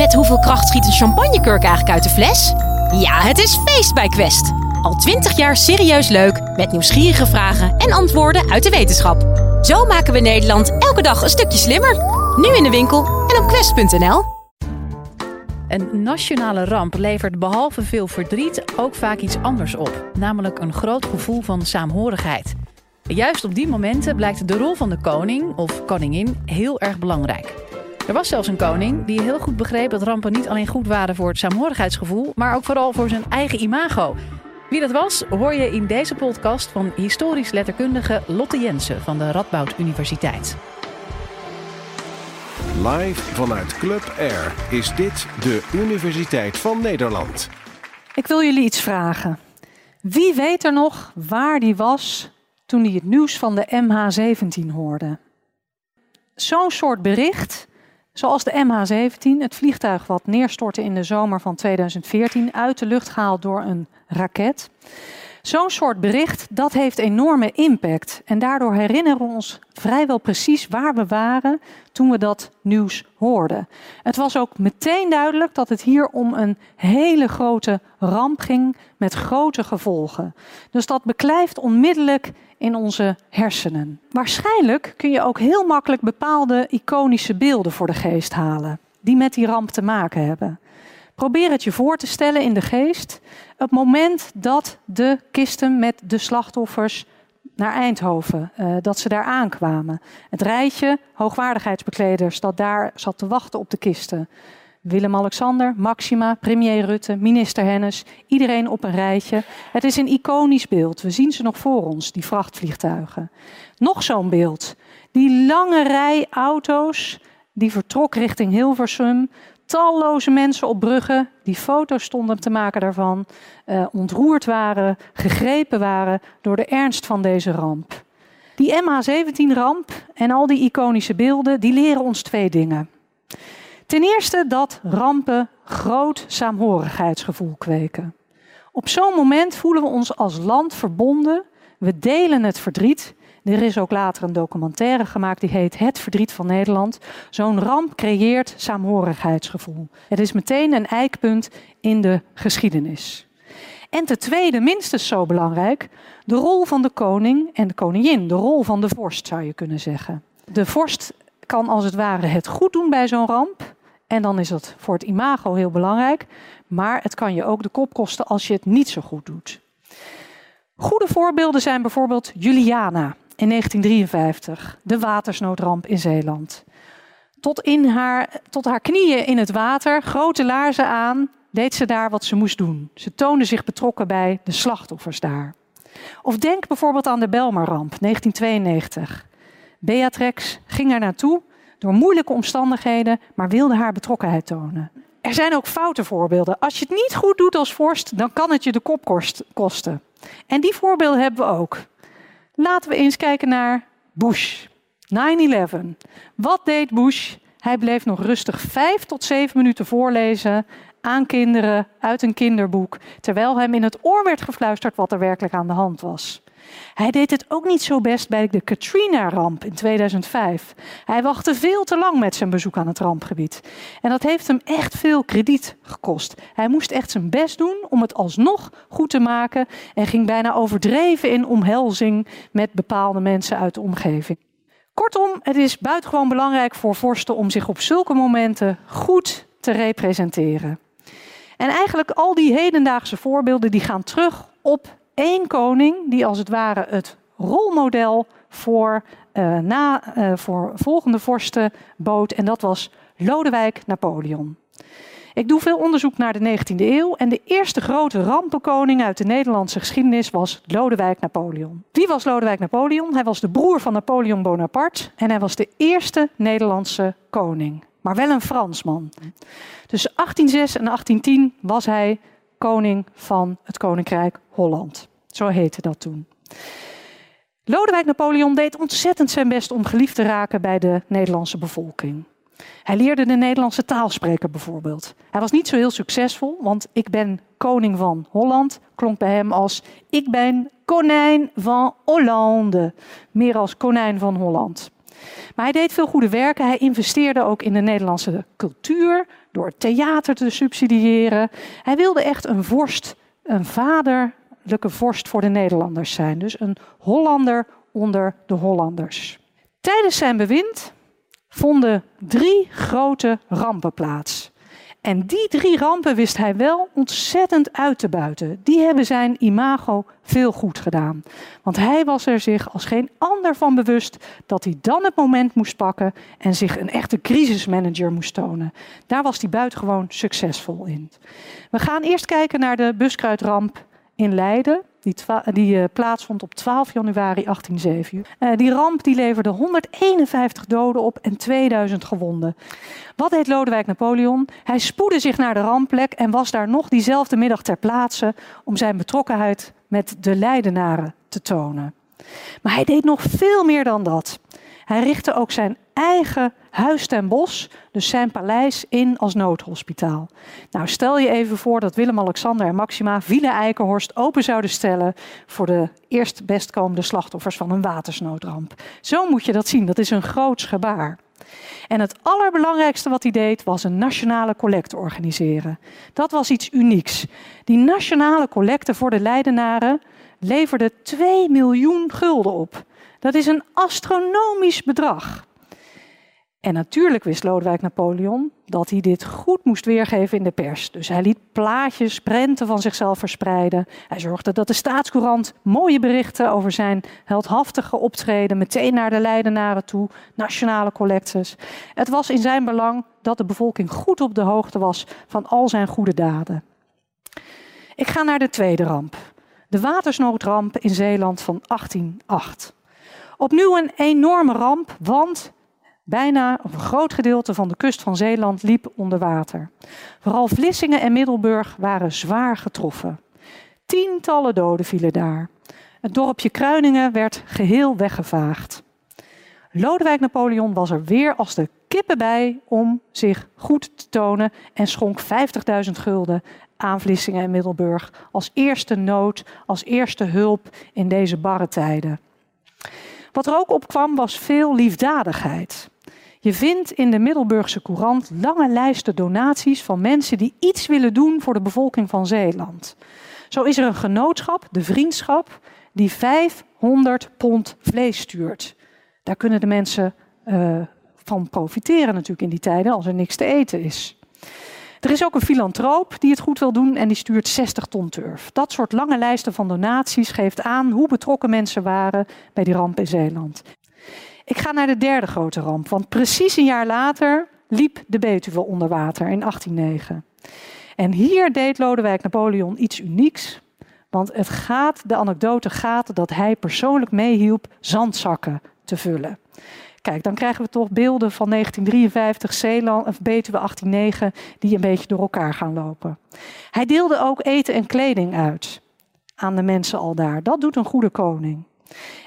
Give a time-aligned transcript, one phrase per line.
[0.00, 2.52] Met hoeveel kracht schiet een champagnekurk eigenlijk uit de fles?
[3.00, 4.52] Ja, het is feest bij Quest.
[4.82, 9.22] Al twintig jaar serieus leuk, met nieuwsgierige vragen en antwoorden uit de wetenschap.
[9.62, 11.96] Zo maken we Nederland elke dag een stukje slimmer.
[12.36, 14.22] Nu in de winkel en op quest.nl.
[15.68, 21.06] Een nationale ramp levert behalve veel verdriet ook vaak iets anders op, namelijk een groot
[21.06, 22.54] gevoel van saamhorigheid.
[23.02, 27.69] Juist op die momenten blijkt de rol van de koning of koningin heel erg belangrijk.
[28.06, 31.14] Er was zelfs een koning die heel goed begreep dat rampen niet alleen goed waren
[31.14, 34.16] voor het saamhorigheidsgevoel, maar ook vooral voor zijn eigen imago.
[34.70, 39.30] Wie dat was, hoor je in deze podcast van historisch letterkundige Lotte Jensen van de
[39.30, 40.56] Radboud Universiteit.
[42.82, 47.48] Live vanuit Club Air is dit de Universiteit van Nederland.
[48.14, 49.38] Ik wil jullie iets vragen.
[50.00, 52.30] Wie weet er nog waar die was
[52.66, 55.18] toen hij het nieuws van de MH17 hoorde?
[56.34, 57.68] Zo'n soort bericht
[58.20, 63.08] Zoals de MH17, het vliegtuig wat neerstortte in de zomer van 2014, uit de lucht
[63.08, 64.70] gehaald door een raket.
[65.42, 68.22] Zo'n soort bericht, dat heeft enorme impact.
[68.24, 71.60] En daardoor herinneren we ons vrijwel precies waar we waren
[71.92, 73.68] toen we dat nieuws hoorden.
[74.02, 79.14] Het was ook meteen duidelijk dat het hier om een hele grote ramp ging met
[79.14, 80.34] grote gevolgen.
[80.70, 84.00] Dus dat beklijft onmiddellijk in onze hersenen.
[84.10, 89.34] Waarschijnlijk kun je ook heel makkelijk bepaalde iconische beelden voor de geest halen, die met
[89.34, 90.58] die ramp te maken hebben.
[91.20, 93.20] Probeer het je voor te stellen in de geest.
[93.56, 97.06] Het moment dat de kisten met de slachtoffers
[97.56, 100.00] naar Eindhoven, uh, dat ze daar aankwamen.
[100.30, 104.28] Het rijtje hoogwaardigheidsbekleders dat daar zat te wachten op de kisten.
[104.80, 109.42] Willem-Alexander, Maxima, premier Rutte, minister Hennis, iedereen op een rijtje.
[109.72, 111.02] Het is een iconisch beeld.
[111.02, 113.30] We zien ze nog voor ons, die vrachtvliegtuigen.
[113.76, 114.76] Nog zo'n beeld.
[115.10, 117.20] Die lange rij auto's
[117.52, 119.30] die vertrok richting Hilversum.
[119.70, 123.26] Talloze mensen op bruggen die foto's stonden te maken daarvan,
[123.66, 128.04] uh, ontroerd waren, gegrepen waren door de ernst van deze ramp.
[128.56, 132.90] Die MH17-ramp en al die iconische beelden, die leren ons twee dingen.
[133.86, 138.14] Ten eerste dat rampen groot saamhorigheidsgevoel kweken.
[138.72, 141.44] Op zo'n moment voelen we ons als land verbonden.
[141.78, 143.14] We delen het verdriet.
[143.44, 146.98] Er is ook later een documentaire gemaakt die heet Het verdriet van Nederland.
[147.30, 149.88] Zo'n ramp creëert saamhorigheidsgevoel.
[150.08, 151.50] Het is meteen een eikpunt
[151.80, 153.26] in de geschiedenis.
[153.90, 155.88] En ten tweede, minstens zo belangrijk,
[156.24, 158.28] de rol van de koning en de koningin.
[158.28, 160.22] De rol van de vorst zou je kunnen zeggen.
[160.44, 161.12] De vorst
[161.46, 163.74] kan als het ware het goed doen bij zo'n ramp.
[164.06, 166.26] En dan is dat voor het imago heel belangrijk.
[166.66, 169.60] Maar het kan je ook de kop kosten als je het niet zo goed doet.
[170.76, 176.64] Goede voorbeelden zijn bijvoorbeeld Juliana in 1953, de watersnoodramp in Zeeland.
[177.40, 182.10] Tot, in haar, tot haar knieën in het water, grote laarzen aan, deed ze daar
[182.10, 182.90] wat ze moest doen.
[182.94, 185.54] Ze toonde zich betrokken bij de slachtoffers daar.
[186.22, 189.26] Of denk bijvoorbeeld aan de Belmarramp, 1992.
[189.78, 191.42] Beatrix ging er naartoe
[191.78, 194.90] door moeilijke omstandigheden, maar wilde haar betrokkenheid tonen.
[195.20, 196.58] Er zijn ook foute voorbeelden.
[196.58, 199.04] Als je het niet goed doet als vorst, dan kan het je de kop
[199.52, 200.02] kosten.
[200.46, 201.78] En die voorbeelden hebben we ook.
[202.62, 204.66] Laten we eens kijken naar Bush.
[205.74, 205.78] 9-11.
[206.34, 207.34] Wat deed Bush?
[207.58, 210.66] Hij bleef nog rustig vijf tot zeven minuten voorlezen
[211.00, 215.54] aan kinderen uit een kinderboek, terwijl hem in het oor werd gefluisterd wat er werkelijk
[215.54, 216.42] aan de hand was.
[216.94, 220.74] Hij deed het ook niet zo best bij de Katrina-ramp in 2005.
[221.04, 223.60] Hij wachtte veel te lang met zijn bezoek aan het rampgebied.
[224.00, 226.34] En dat heeft hem echt veel krediet gekost.
[226.54, 230.54] Hij moest echt zijn best doen om het alsnog goed te maken en ging bijna
[230.54, 234.38] overdreven in omhelzing met bepaalde mensen uit de omgeving.
[234.94, 240.78] Kortom, het is buitengewoon belangrijk voor vorsten om zich op zulke momenten goed te representeren.
[241.56, 246.48] En eigenlijk al die hedendaagse voorbeelden die gaan terug op één koning die als het
[246.48, 252.32] ware het rolmodel voor, uh, na, uh, voor volgende vorsten bood.
[252.32, 254.56] En dat was Lodewijk Napoleon.
[255.34, 259.24] Ik doe veel onderzoek naar de 19e eeuw en de eerste grote rampenkoning uit de
[259.24, 261.84] Nederlandse geschiedenis was Lodewijk Napoleon.
[261.92, 263.14] Wie was Lodewijk Napoleon?
[263.14, 268.14] Hij was de broer van Napoleon Bonaparte en hij was de eerste Nederlandse koning, maar
[268.14, 269.08] wel een Fransman.
[269.86, 272.20] Tussen 1806 en 1810 was hij
[272.58, 275.09] koning van het Koninkrijk Holland.
[275.30, 276.26] Zo heette dat toen.
[277.64, 282.24] Lodewijk Napoleon deed ontzettend zijn best om geliefd te raken bij de Nederlandse bevolking.
[282.82, 285.14] Hij leerde de Nederlandse taal spreken bijvoorbeeld.
[285.30, 289.52] Hij was niet zo heel succesvol, want ik ben koning van Holland klonk bij hem
[289.52, 292.94] als ik ben konijn van Hollande,
[293.30, 294.90] meer als konijn van Holland.
[295.54, 296.66] Maar hij deed veel goede werken.
[296.66, 301.50] Hij investeerde ook in de Nederlandse cultuur, door theater te subsidiëren.
[301.82, 303.64] Hij wilde echt een vorst, een
[304.78, 306.38] vorst voor de Nederlanders zijn.
[306.38, 309.38] Dus een Hollander onder de Hollanders.
[309.80, 310.92] Tijdens zijn bewind
[311.48, 314.52] vonden drie grote rampen plaats.
[315.00, 318.60] En die drie rampen wist hij wel ontzettend uit te buiten.
[318.62, 321.22] Die hebben zijn imago veel goed gedaan.
[321.62, 325.54] Want hij was er zich als geen ander van bewust dat hij dan het moment
[325.54, 328.72] moest pakken en zich een echte crisismanager moest tonen.
[329.06, 331.10] Daar was hij buitengewoon succesvol in.
[331.70, 333.84] We gaan eerst kijken naar de buskruidramp
[334.22, 335.14] in Leiden die,
[335.52, 338.24] die uh, plaatsvond op 12 januari 1807.
[338.38, 342.56] Uh, die ramp die leverde 151 doden op en 2000 gewonden.
[343.16, 344.48] Wat deed Lodewijk Napoleon?
[344.64, 348.34] Hij spoedde zich naar de rampplek en was daar nog diezelfde middag ter plaatse
[348.64, 351.94] om zijn betrokkenheid met de Leidenaren te tonen.
[352.62, 354.38] Maar hij deed nog veel meer dan dat.
[354.90, 360.28] Hij richtte ook zijn eigen huis ten bos, dus zijn paleis, in als noodhospitaal.
[360.70, 365.14] Nou, stel je even voor dat Willem-Alexander en Maxima Wiele Eikenhorst open zouden stellen
[365.46, 368.74] voor de eerst bestkomende slachtoffers van een watersnoodramp.
[369.00, 371.18] Zo moet je dat zien, dat is een groots gebaar.
[371.88, 375.78] En het allerbelangrijkste wat hij deed was een nationale collecte organiseren.
[376.12, 377.26] Dat was iets unieks.
[377.64, 380.00] Die nationale collecte voor de Leidenaren
[380.38, 382.84] leverde 2 miljoen gulden op.
[383.20, 385.48] Dat is een astronomisch bedrag.
[386.60, 390.90] En natuurlijk wist Lodewijk Napoleon dat hij dit goed moest weergeven in de pers.
[390.90, 393.86] Dus hij liet plaatjes, prenten van zichzelf verspreiden.
[394.08, 399.84] Hij zorgde dat de staatscourant mooie berichten over zijn heldhaftige optreden meteen naar de Leidenaren
[399.84, 401.56] toe, nationale collectes.
[401.94, 405.68] Het was in zijn belang dat de bevolking goed op de hoogte was van al
[405.68, 406.64] zijn goede daden.
[407.94, 409.16] Ik ga naar de tweede ramp.
[409.68, 412.78] De watersnoodramp in Zeeland van 1808.
[413.40, 415.52] Opnieuw een enorme ramp, want
[416.04, 419.70] bijna een groot gedeelte van de kust van Zeeland liep onder water.
[420.20, 423.20] Vooral Vlissingen en Middelburg waren zwaar getroffen.
[423.86, 425.48] Tientallen doden vielen daar.
[426.00, 428.82] Het dorpje Kruiningen werd geheel weggevaagd.
[429.70, 434.86] Lodewijk Napoleon was er weer als de kippen bij om zich goed te tonen en
[434.86, 435.28] schonk 50.000
[435.92, 436.42] gulden
[436.76, 442.20] aan Vlissingen en Middelburg als eerste nood, als eerste hulp in deze barre tijden.
[443.32, 445.90] Wat er ook opkwam was veel liefdadigheid.
[446.40, 451.40] Je vindt in de Middelburgse Courant lange lijsten donaties van mensen die iets willen doen
[451.40, 452.96] voor de bevolking van Zeeland.
[453.48, 455.60] Zo is er een genootschap, de Vriendschap,
[455.92, 458.76] die 500 pond vlees stuurt.
[459.22, 460.14] Daar kunnen de mensen
[460.46, 460.80] uh,
[461.14, 464.18] van profiteren natuurlijk in die tijden als er niks te eten is.
[465.00, 468.08] Er is ook een filantroop die het goed wil doen en die stuurt 60 ton
[468.08, 468.50] turf.
[468.52, 472.98] Dat soort lange lijsten van donaties geeft aan hoe betrokken mensen waren bij die ramp
[472.98, 473.62] in Zeeland.
[474.44, 478.60] Ik ga naar de derde grote ramp, want precies een jaar later liep de Betuwe
[478.60, 480.24] onder water in 1809.
[480.96, 483.60] En hier deed Lodewijk Napoleon iets unieks,
[484.10, 489.38] want het gaat, de anekdote gaat dat hij persoonlijk meehielp zandzakken te vullen.
[490.02, 495.06] Kijk, dan krijgen we toch beelden van 1953, Zeeland, of Betuwe 1809, die een beetje
[495.06, 496.18] door elkaar gaan lopen.
[496.70, 498.82] Hij deelde ook eten en kleding uit
[499.34, 500.42] aan de mensen al daar.
[500.42, 501.64] Dat doet een goede koning.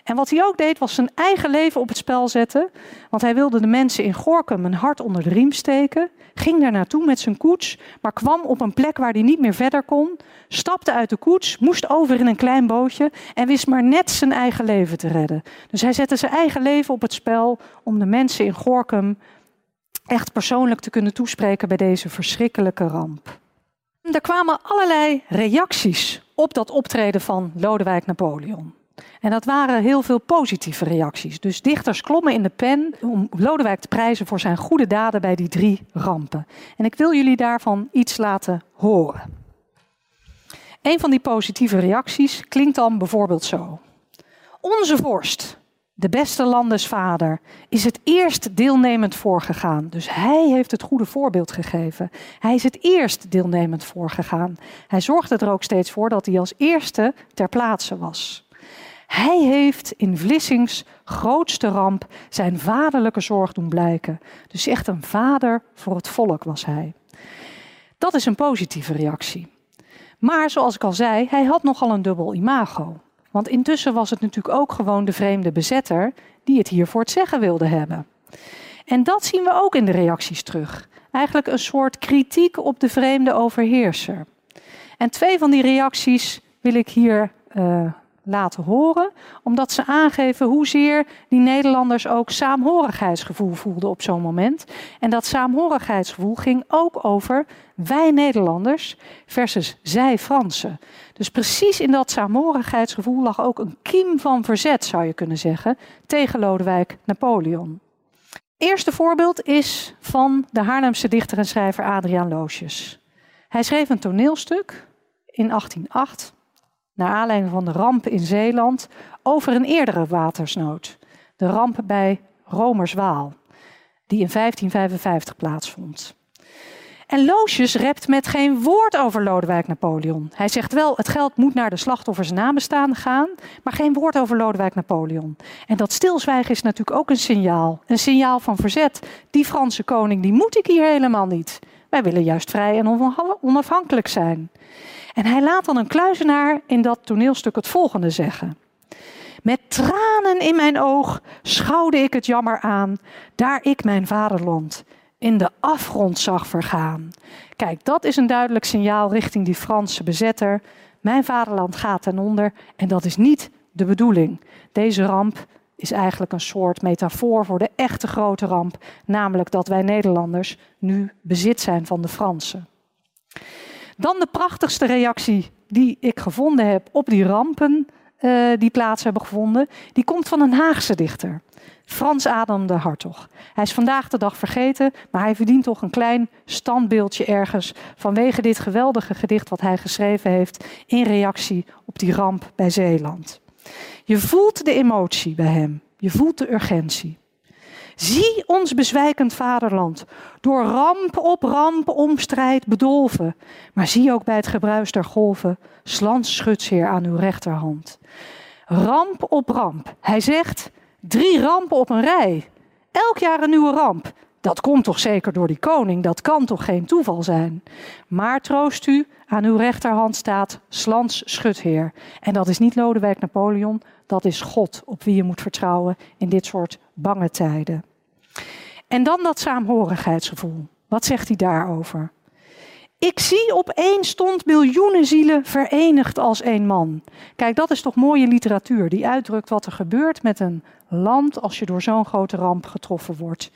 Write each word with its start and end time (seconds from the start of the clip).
En 0.03 0.15
wat 0.15 0.29
hij 0.29 0.43
ook 0.43 0.57
deed, 0.57 0.79
was 0.79 0.95
zijn 0.95 1.09
eigen 1.15 1.49
leven 1.49 1.81
op 1.81 1.87
het 1.87 1.97
spel 1.97 2.27
zetten. 2.27 2.69
Want 3.09 3.21
hij 3.21 3.35
wilde 3.35 3.61
de 3.61 3.67
mensen 3.67 4.03
in 4.03 4.13
Gorkum 4.13 4.65
een 4.65 4.73
hart 4.73 4.99
onder 4.99 5.23
de 5.23 5.29
riem 5.29 5.51
steken. 5.51 6.09
Ging 6.33 6.61
daar 6.61 6.71
naartoe 6.71 7.05
met 7.05 7.19
zijn 7.19 7.37
koets, 7.37 7.77
maar 8.01 8.13
kwam 8.13 8.41
op 8.41 8.61
een 8.61 8.73
plek 8.73 8.97
waar 8.97 9.11
hij 9.11 9.21
niet 9.21 9.39
meer 9.39 9.53
verder 9.53 9.83
kon. 9.83 10.19
Stapte 10.47 10.93
uit 10.93 11.09
de 11.09 11.17
koets, 11.17 11.57
moest 11.57 11.89
over 11.89 12.19
in 12.19 12.27
een 12.27 12.35
klein 12.35 12.67
bootje 12.67 13.11
en 13.33 13.47
wist 13.47 13.67
maar 13.67 13.83
net 13.83 14.11
zijn 14.11 14.31
eigen 14.31 14.65
leven 14.65 14.97
te 14.97 15.07
redden. 15.07 15.41
Dus 15.67 15.81
hij 15.81 15.93
zette 15.93 16.15
zijn 16.15 16.31
eigen 16.31 16.61
leven 16.61 16.93
op 16.93 17.01
het 17.01 17.13
spel 17.13 17.59
om 17.83 17.99
de 17.99 18.05
mensen 18.05 18.45
in 18.45 18.53
Gorkum 18.53 19.17
echt 20.05 20.31
persoonlijk 20.31 20.79
te 20.79 20.89
kunnen 20.89 21.13
toespreken 21.13 21.67
bij 21.67 21.77
deze 21.77 22.09
verschrikkelijke 22.09 22.87
ramp. 22.87 23.39
Er 24.01 24.21
kwamen 24.21 24.59
allerlei 24.61 25.23
reacties 25.27 26.21
op 26.35 26.53
dat 26.53 26.69
optreden 26.69 27.21
van 27.21 27.51
Lodewijk 27.55 28.05
Napoleon. 28.05 28.73
En 29.19 29.29
dat 29.29 29.45
waren 29.45 29.81
heel 29.81 30.01
veel 30.01 30.19
positieve 30.19 30.85
reacties. 30.85 31.39
Dus 31.39 31.61
dichters 31.61 32.01
klommen 32.01 32.33
in 32.33 32.43
de 32.43 32.51
pen 32.55 32.95
om 33.01 33.27
Lodewijk 33.31 33.79
te 33.79 33.87
prijzen 33.87 34.25
voor 34.25 34.39
zijn 34.39 34.57
goede 34.57 34.87
daden 34.87 35.21
bij 35.21 35.35
die 35.35 35.47
drie 35.47 35.81
rampen. 35.91 36.47
En 36.77 36.85
ik 36.85 36.95
wil 36.95 37.13
jullie 37.13 37.35
daarvan 37.35 37.89
iets 37.91 38.17
laten 38.17 38.61
horen. 38.73 39.41
Een 40.81 40.99
van 40.99 41.09
die 41.09 41.19
positieve 41.19 41.79
reacties 41.79 42.47
klinkt 42.47 42.75
dan 42.75 42.97
bijvoorbeeld 42.97 43.43
zo. 43.43 43.79
Onze 44.61 44.97
vorst, 44.97 45.57
de 45.93 46.09
beste 46.09 46.43
landesvader, 46.43 47.39
is 47.69 47.83
het 47.83 47.99
eerst 48.03 48.55
deelnemend 48.55 49.15
voorgegaan. 49.15 49.87
Dus 49.89 50.13
hij 50.13 50.47
heeft 50.49 50.71
het 50.71 50.81
goede 50.81 51.05
voorbeeld 51.05 51.51
gegeven. 51.51 52.09
Hij 52.39 52.53
is 52.53 52.63
het 52.63 52.77
eerst 52.81 53.31
deelnemend 53.31 53.83
voorgegaan. 53.83 54.55
Hij 54.87 55.01
zorgde 55.01 55.37
er 55.37 55.51
ook 55.51 55.63
steeds 55.63 55.91
voor 55.91 56.09
dat 56.09 56.25
hij 56.25 56.39
als 56.39 56.53
eerste 56.57 57.13
ter 57.33 57.49
plaatse 57.49 57.97
was. 57.97 58.42
Hij 59.13 59.39
heeft 59.39 59.91
in 59.91 60.17
Vlissings 60.17 60.85
grootste 61.03 61.67
ramp 61.67 62.05
zijn 62.29 62.59
vaderlijke 62.59 63.21
zorg 63.21 63.51
doen 63.51 63.69
blijken. 63.69 64.19
Dus 64.47 64.67
echt 64.67 64.87
een 64.87 65.03
vader 65.03 65.63
voor 65.73 65.95
het 65.95 66.07
volk 66.07 66.43
was 66.43 66.65
hij. 66.65 66.93
Dat 67.97 68.13
is 68.13 68.25
een 68.25 68.35
positieve 68.35 68.93
reactie. 68.93 69.47
Maar 70.17 70.49
zoals 70.49 70.75
ik 70.75 70.83
al 70.83 70.93
zei, 70.93 71.27
hij 71.29 71.43
had 71.43 71.63
nogal 71.63 71.91
een 71.91 72.01
dubbel 72.01 72.33
imago. 72.33 72.99
Want 73.31 73.47
intussen 73.47 73.93
was 73.93 74.09
het 74.09 74.21
natuurlijk 74.21 74.55
ook 74.55 74.71
gewoon 74.71 75.05
de 75.05 75.13
vreemde 75.13 75.51
bezetter 75.51 76.13
die 76.43 76.57
het 76.57 76.67
hier 76.67 76.87
voor 76.87 77.01
het 77.01 77.11
zeggen 77.11 77.39
wilde 77.39 77.67
hebben. 77.67 78.07
En 78.85 79.03
dat 79.03 79.25
zien 79.25 79.43
we 79.43 79.51
ook 79.53 79.75
in 79.75 79.85
de 79.85 79.91
reacties 79.91 80.43
terug. 80.43 80.89
Eigenlijk 81.11 81.47
een 81.47 81.59
soort 81.59 81.97
kritiek 81.97 82.57
op 82.57 82.79
de 82.79 82.89
vreemde 82.89 83.33
overheerser. 83.33 84.25
En 84.97 85.09
twee 85.09 85.37
van 85.37 85.51
die 85.51 85.61
reacties 85.61 86.41
wil 86.61 86.73
ik 86.73 86.89
hier 86.89 87.31
uh, 87.55 87.91
laten 88.23 88.63
horen, 88.63 89.11
omdat 89.43 89.71
ze 89.71 89.85
aangeven 89.85 90.47
hoezeer 90.47 91.05
die 91.29 91.39
Nederlanders 91.39 92.07
ook 92.07 92.29
saamhorigheidsgevoel 92.29 93.53
voelden 93.53 93.89
op 93.89 94.01
zo'n 94.01 94.21
moment. 94.21 94.65
En 94.99 95.09
dat 95.09 95.25
saamhorigheidsgevoel 95.25 96.35
ging 96.35 96.63
ook 96.67 97.05
over 97.05 97.45
wij 97.75 98.11
Nederlanders 98.11 98.97
versus 99.25 99.77
zij 99.81 100.17
Fransen. 100.17 100.79
Dus 101.13 101.29
precies 101.29 101.79
in 101.79 101.91
dat 101.91 102.11
saamhorigheidsgevoel 102.11 103.23
lag 103.23 103.41
ook 103.41 103.59
een 103.59 103.77
kiem 103.81 104.19
van 104.19 104.43
verzet, 104.43 104.85
zou 104.85 105.03
je 105.03 105.13
kunnen 105.13 105.37
zeggen, 105.37 105.77
tegen 106.05 106.39
Lodewijk 106.39 106.97
Napoleon. 107.05 107.79
Eerste 108.57 108.91
voorbeeld 108.91 109.43
is 109.43 109.95
van 109.99 110.45
de 110.51 110.61
Haarlemse 110.61 111.07
dichter 111.07 111.37
en 111.37 111.45
schrijver 111.45 111.85
Adriaan 111.85 112.27
Loosjes. 112.27 112.99
Hij 113.47 113.63
schreef 113.63 113.89
een 113.89 113.99
toneelstuk 113.99 114.87
in 115.25 115.47
1808 115.47 116.33
naar 116.93 117.13
aanleiding 117.13 117.51
van 117.51 117.65
de 117.65 117.71
ramp 117.71 118.07
in 118.07 118.19
Zeeland, 118.19 118.87
over 119.23 119.55
een 119.55 119.65
eerdere 119.65 120.05
watersnood. 120.05 120.97
De 121.35 121.47
ramp 121.47 121.79
bij 121.83 122.21
Romerswaal, 122.45 123.33
die 124.07 124.19
in 124.19 124.29
1555 124.31 125.35
plaatsvond. 125.35 126.15
En 127.07 127.25
Loosjes 127.25 127.75
rept 127.75 128.07
met 128.07 128.27
geen 128.27 128.61
woord 128.61 128.97
over 128.97 129.23
Lodewijk 129.23 129.67
Napoleon. 129.67 130.31
Hij 130.35 130.47
zegt 130.47 130.73
wel, 130.73 130.93
het 130.95 131.07
geld 131.07 131.37
moet 131.37 131.53
naar 131.53 131.69
de 131.69 131.77
slachtoffers 131.77 132.31
nabestaanden 132.31 132.95
gaan, 132.95 133.29
maar 133.63 133.73
geen 133.73 133.93
woord 133.93 134.17
over 134.17 134.37
Lodewijk 134.37 134.75
Napoleon. 134.75 135.37
En 135.67 135.77
dat 135.77 135.91
stilzwijgen 135.91 136.51
is 136.51 136.61
natuurlijk 136.61 136.97
ook 136.97 137.09
een 137.09 137.17
signaal. 137.17 137.79
Een 137.85 137.99
signaal 137.99 138.39
van 138.39 138.55
verzet. 138.55 139.07
Die 139.29 139.45
Franse 139.45 139.83
koning, 139.83 140.21
die 140.21 140.33
moet 140.33 140.57
ik 140.57 140.65
hier 140.65 140.85
helemaal 140.85 141.25
niet. 141.25 141.59
Wij 141.89 142.03
willen 142.03 142.23
juist 142.23 142.49
vrij 142.49 142.77
en 142.77 143.17
onafhankelijk 143.41 144.07
zijn. 144.07 144.49
En 145.13 145.25
hij 145.25 145.41
laat 145.41 145.65
dan 145.65 145.77
een 145.77 145.87
kluizenaar 145.87 146.61
in 146.67 146.81
dat 146.81 146.99
toneelstuk 147.03 147.55
het 147.55 147.67
volgende 147.67 148.09
zeggen. 148.09 148.57
Met 149.43 149.59
tranen 149.67 150.39
in 150.39 150.55
mijn 150.55 150.79
oog 150.79 151.21
schouwde 151.41 151.97
ik 151.97 152.13
het 152.13 152.25
jammer 152.25 152.59
aan, 152.59 152.97
daar 153.35 153.59
ik 153.63 153.83
mijn 153.83 154.07
vaderland 154.07 154.83
in 155.17 155.37
de 155.37 155.49
afgrond 155.59 156.19
zag 156.19 156.47
vergaan. 156.47 157.09
Kijk, 157.55 157.83
dat 157.83 158.03
is 158.03 158.15
een 158.15 158.27
duidelijk 158.27 158.65
signaal 158.65 159.11
richting 159.11 159.45
die 159.45 159.55
Franse 159.55 160.03
bezetter. 160.03 160.61
Mijn 161.01 161.23
vaderland 161.23 161.75
gaat 161.75 162.01
ten 162.01 162.19
onder 162.19 162.53
en 162.75 162.87
dat 162.87 163.05
is 163.05 163.17
niet 163.17 163.49
de 163.71 163.85
bedoeling. 163.85 164.41
Deze 164.71 165.05
ramp 165.05 165.45
is 165.75 165.91
eigenlijk 165.91 166.31
een 166.31 166.41
soort 166.41 166.81
metafoor 166.81 167.45
voor 167.45 167.59
de 167.59 167.69
echte 167.75 168.07
grote 168.07 168.45
ramp, 168.45 168.77
namelijk 169.05 169.51
dat 169.51 169.67
wij 169.67 169.81
Nederlanders 169.81 170.57
nu 170.77 171.11
bezit 171.21 171.61
zijn 171.61 171.85
van 171.85 172.01
de 172.01 172.07
Fransen. 172.07 172.67
Dan 173.97 174.15
de 174.19 174.27
prachtigste 174.31 174.85
reactie 174.85 175.51
die 175.67 175.97
ik 175.99 176.19
gevonden 176.19 176.67
heb 176.67 176.89
op 176.91 177.05
die 177.05 177.23
rampen 177.23 177.87
uh, 178.23 178.51
die 178.57 178.69
plaats 178.69 179.03
hebben 179.03 179.21
gevonden. 179.21 179.67
Die 179.93 180.03
komt 180.03 180.27
van 180.27 180.41
een 180.41 180.53
Haagse 180.53 180.95
dichter. 180.95 181.41
Frans 181.85 182.27
Adam 182.27 182.67
de 182.67 182.73
Hartog. 182.73 183.29
Hij 183.53 183.63
is 183.63 183.73
vandaag 183.73 184.07
de 184.07 184.17
dag 184.17 184.37
vergeten, 184.37 184.91
maar 185.11 185.21
hij 185.21 185.35
verdient 185.35 185.63
toch 185.63 185.81
een 185.81 185.89
klein 185.89 186.29
standbeeldje 186.45 187.25
ergens 187.25 187.73
vanwege 187.95 188.41
dit 188.41 188.59
geweldige 188.59 189.13
gedicht 189.13 189.49
wat 189.49 189.61
hij 189.61 189.77
geschreven 189.77 190.31
heeft 190.31 190.65
in 190.85 191.03
reactie 191.03 191.65
op 191.85 191.99
die 191.99 192.13
ramp 192.13 192.51
bij 192.55 192.69
Zeeland. 192.69 193.41
Je 194.03 194.17
voelt 194.17 194.65
de 194.65 194.73
emotie 194.73 195.35
bij 195.35 195.45
hem, 195.45 195.81
je 195.97 196.09
voelt 196.09 196.37
de 196.37 196.53
urgentie. 196.53 197.17
Zie 197.95 198.43
ons 198.45 198.73
bezwijkend 198.73 199.33
vaderland, 199.33 200.05
door 200.41 200.63
ramp 200.63 201.17
op 201.17 201.43
ramp 201.43 201.89
omstrijd 201.89 202.65
bedolven. 202.65 203.35
Maar 203.73 203.87
zie 203.87 204.13
ook 204.13 204.23
bij 204.23 204.35
het 204.35 204.47
gebruis 204.47 204.91
der 204.91 205.05
golven, 205.05 205.57
slans 205.83 206.35
schutsheer 206.35 206.87
aan 206.87 207.05
uw 207.05 207.15
rechterhand. 207.15 207.99
Ramp 208.65 209.25
op 209.29 209.49
ramp. 209.49 209.95
Hij 210.01 210.19
zegt, 210.19 210.71
drie 210.99 211.39
rampen 211.39 211.77
op 211.77 211.89
een 211.89 212.01
rij. 212.01 212.49
Elk 212.91 213.17
jaar 213.17 213.43
een 213.43 213.49
nieuwe 213.49 213.71
ramp. 213.71 214.11
Dat 214.41 214.61
komt 214.61 214.83
toch 214.83 214.99
zeker 214.99 215.33
door 215.33 215.47
die 215.47 215.59
koning, 215.59 216.03
dat 216.03 216.21
kan 216.21 216.45
toch 216.45 216.65
geen 216.65 216.85
toeval 216.85 217.23
zijn. 217.23 217.63
Maar 218.07 218.41
troost 218.41 218.87
u, 218.87 219.07
aan 219.27 219.43
uw 219.43 219.55
rechterhand 219.55 220.15
staat 220.15 220.59
Slans 220.69 221.21
Schutheer. 221.25 221.93
En 222.19 222.33
dat 222.33 222.47
is 222.47 222.59
niet 222.59 222.75
Lodewijk 222.75 223.19
Napoleon, 223.19 223.81
dat 224.13 224.25
is 224.25 224.41
God 224.41 224.81
op 224.85 225.03
wie 225.03 225.15
je 225.15 225.23
moet 225.23 225.41
vertrouwen 225.41 225.97
in 226.17 226.29
dit 226.29 226.45
soort 226.45 226.79
bange 226.93 227.29
tijden. 227.29 227.83
En 228.87 229.03
dan 229.03 229.19
dat 229.23 229.39
saamhorigheidsgevoel. 229.39 230.67
Wat 230.87 231.05
zegt 231.05 231.27
hij 231.27 231.37
daarover? 231.37 232.11
Ik 232.97 233.19
zie 233.19 233.55
op 233.55 233.69
één 233.69 234.03
stond 234.03 234.45
miljoenen 234.45 235.05
zielen 235.05 235.45
verenigd 235.45 236.17
als 236.17 236.41
één 236.41 236.65
man. 236.65 237.03
Kijk, 237.35 237.55
dat 237.55 237.71
is 237.71 237.81
toch 237.81 237.95
mooie 237.95 238.27
literatuur 238.27 238.89
die 238.89 239.07
uitdrukt 239.07 239.49
wat 239.49 239.65
er 239.65 239.71
gebeurt 239.71 240.23
met 240.23 240.39
een 240.39 240.63
land 240.87 241.41
als 241.41 241.59
je 241.59 241.65
door 241.65 241.81
zo'n 241.81 242.05
grote 242.05 242.37
ramp 242.37 242.65
getroffen 242.65 243.17
wordt. 243.17 243.51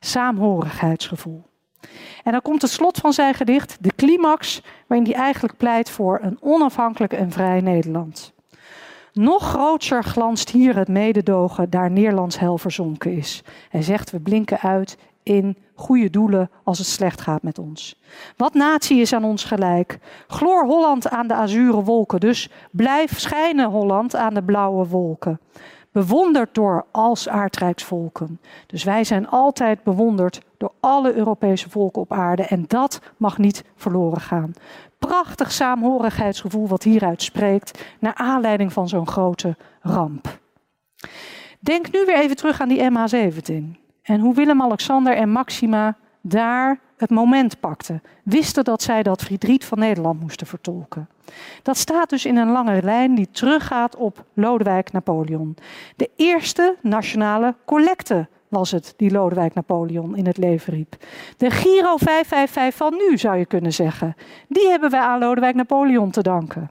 Saamhorigheidsgevoel. 0.00 1.42
En 2.24 2.32
dan 2.32 2.42
komt 2.42 2.62
het 2.62 2.70
slot 2.70 2.98
van 2.98 3.12
zijn 3.12 3.34
gedicht, 3.34 3.76
de 3.80 3.92
climax, 3.96 4.62
waarin 4.86 5.06
hij 5.06 5.16
eigenlijk 5.16 5.56
pleit 5.56 5.90
voor 5.90 6.18
een 6.22 6.38
onafhankelijk 6.40 7.12
en 7.12 7.30
vrij 7.30 7.60
Nederland. 7.60 8.36
Nog 9.18 9.42
groter 9.42 10.04
glanst 10.04 10.50
hier 10.50 10.76
het 10.76 10.88
mededogen 10.88 11.70
daar 11.70 11.90
Nederlands 11.90 12.38
hel 12.38 12.58
verzonken 12.58 13.12
is. 13.12 13.42
Hij 13.68 13.82
zegt, 13.82 14.10
we 14.10 14.20
blinken 14.20 14.60
uit 14.60 14.98
in 15.22 15.56
goede 15.74 16.10
doelen 16.10 16.50
als 16.64 16.78
het 16.78 16.86
slecht 16.86 17.20
gaat 17.20 17.42
met 17.42 17.58
ons. 17.58 18.00
Wat 18.36 18.54
natie 18.54 19.00
is 19.00 19.12
aan 19.12 19.24
ons 19.24 19.44
gelijk? 19.44 19.98
Gloor 20.26 20.64
Holland 20.64 21.08
aan 21.08 21.26
de 21.26 21.34
azure 21.34 21.82
wolken, 21.82 22.20
dus 22.20 22.50
blijf 22.70 23.18
schijnen 23.18 23.70
Holland 23.70 24.16
aan 24.16 24.34
de 24.34 24.42
blauwe 24.42 24.86
wolken. 24.86 25.40
Bewonderd 25.98 26.54
door 26.54 26.86
als 26.90 27.28
aardrijksvolken. 27.28 28.40
Dus 28.66 28.84
wij 28.84 29.04
zijn 29.04 29.28
altijd 29.28 29.82
bewonderd 29.82 30.40
door 30.58 30.72
alle 30.80 31.14
Europese 31.14 31.70
volken 31.70 32.02
op 32.02 32.12
aarde 32.12 32.42
en 32.42 32.64
dat 32.66 33.00
mag 33.16 33.38
niet 33.38 33.64
verloren 33.76 34.20
gaan 34.20 34.54
prachtig 34.98 35.52
saamhorigheidsgevoel 35.52 36.68
wat 36.68 36.82
hieruit 36.82 37.22
spreekt, 37.22 37.84
naar 37.98 38.14
aanleiding 38.14 38.72
van 38.72 38.88
zo'n 38.88 39.06
grote 39.06 39.56
ramp. 39.80 40.38
Denk 41.60 41.92
nu 41.92 42.04
weer 42.04 42.18
even 42.18 42.36
terug 42.36 42.60
aan 42.60 42.68
die 42.68 42.90
MH17 42.90 43.80
en 44.02 44.20
hoe 44.20 44.34
Willem-Alexander 44.34 45.16
en 45.16 45.30
Maxima 45.30 45.96
daar 46.28 46.80
het 46.96 47.10
moment 47.10 47.60
pakten, 47.60 48.02
wisten 48.22 48.64
dat 48.64 48.82
zij 48.82 49.02
dat 49.02 49.22
verdriet 49.22 49.64
van 49.64 49.78
Nederland 49.78 50.20
moesten 50.20 50.46
vertolken. 50.46 51.08
Dat 51.62 51.76
staat 51.76 52.10
dus 52.10 52.26
in 52.26 52.36
een 52.36 52.50
lange 52.50 52.82
lijn 52.82 53.14
die 53.14 53.30
teruggaat 53.30 53.96
op 53.96 54.24
Lodewijk 54.32 54.92
Napoleon. 54.92 55.56
De 55.96 56.10
eerste 56.16 56.76
nationale 56.82 57.54
collecte 57.64 58.28
was 58.48 58.70
het 58.70 58.94
die 58.96 59.10
Lodewijk 59.10 59.54
Napoleon 59.54 60.16
in 60.16 60.26
het 60.26 60.36
leven 60.36 60.72
riep. 60.72 60.96
De 61.36 61.50
Giro 61.50 61.96
555 61.96 62.74
van 62.74 62.94
nu 62.94 63.18
zou 63.18 63.36
je 63.36 63.46
kunnen 63.46 63.72
zeggen. 63.72 64.16
Die 64.48 64.68
hebben 64.68 64.90
wij 64.90 65.00
aan 65.00 65.18
Lodewijk 65.18 65.54
Napoleon 65.54 66.10
te 66.10 66.22
danken. 66.22 66.70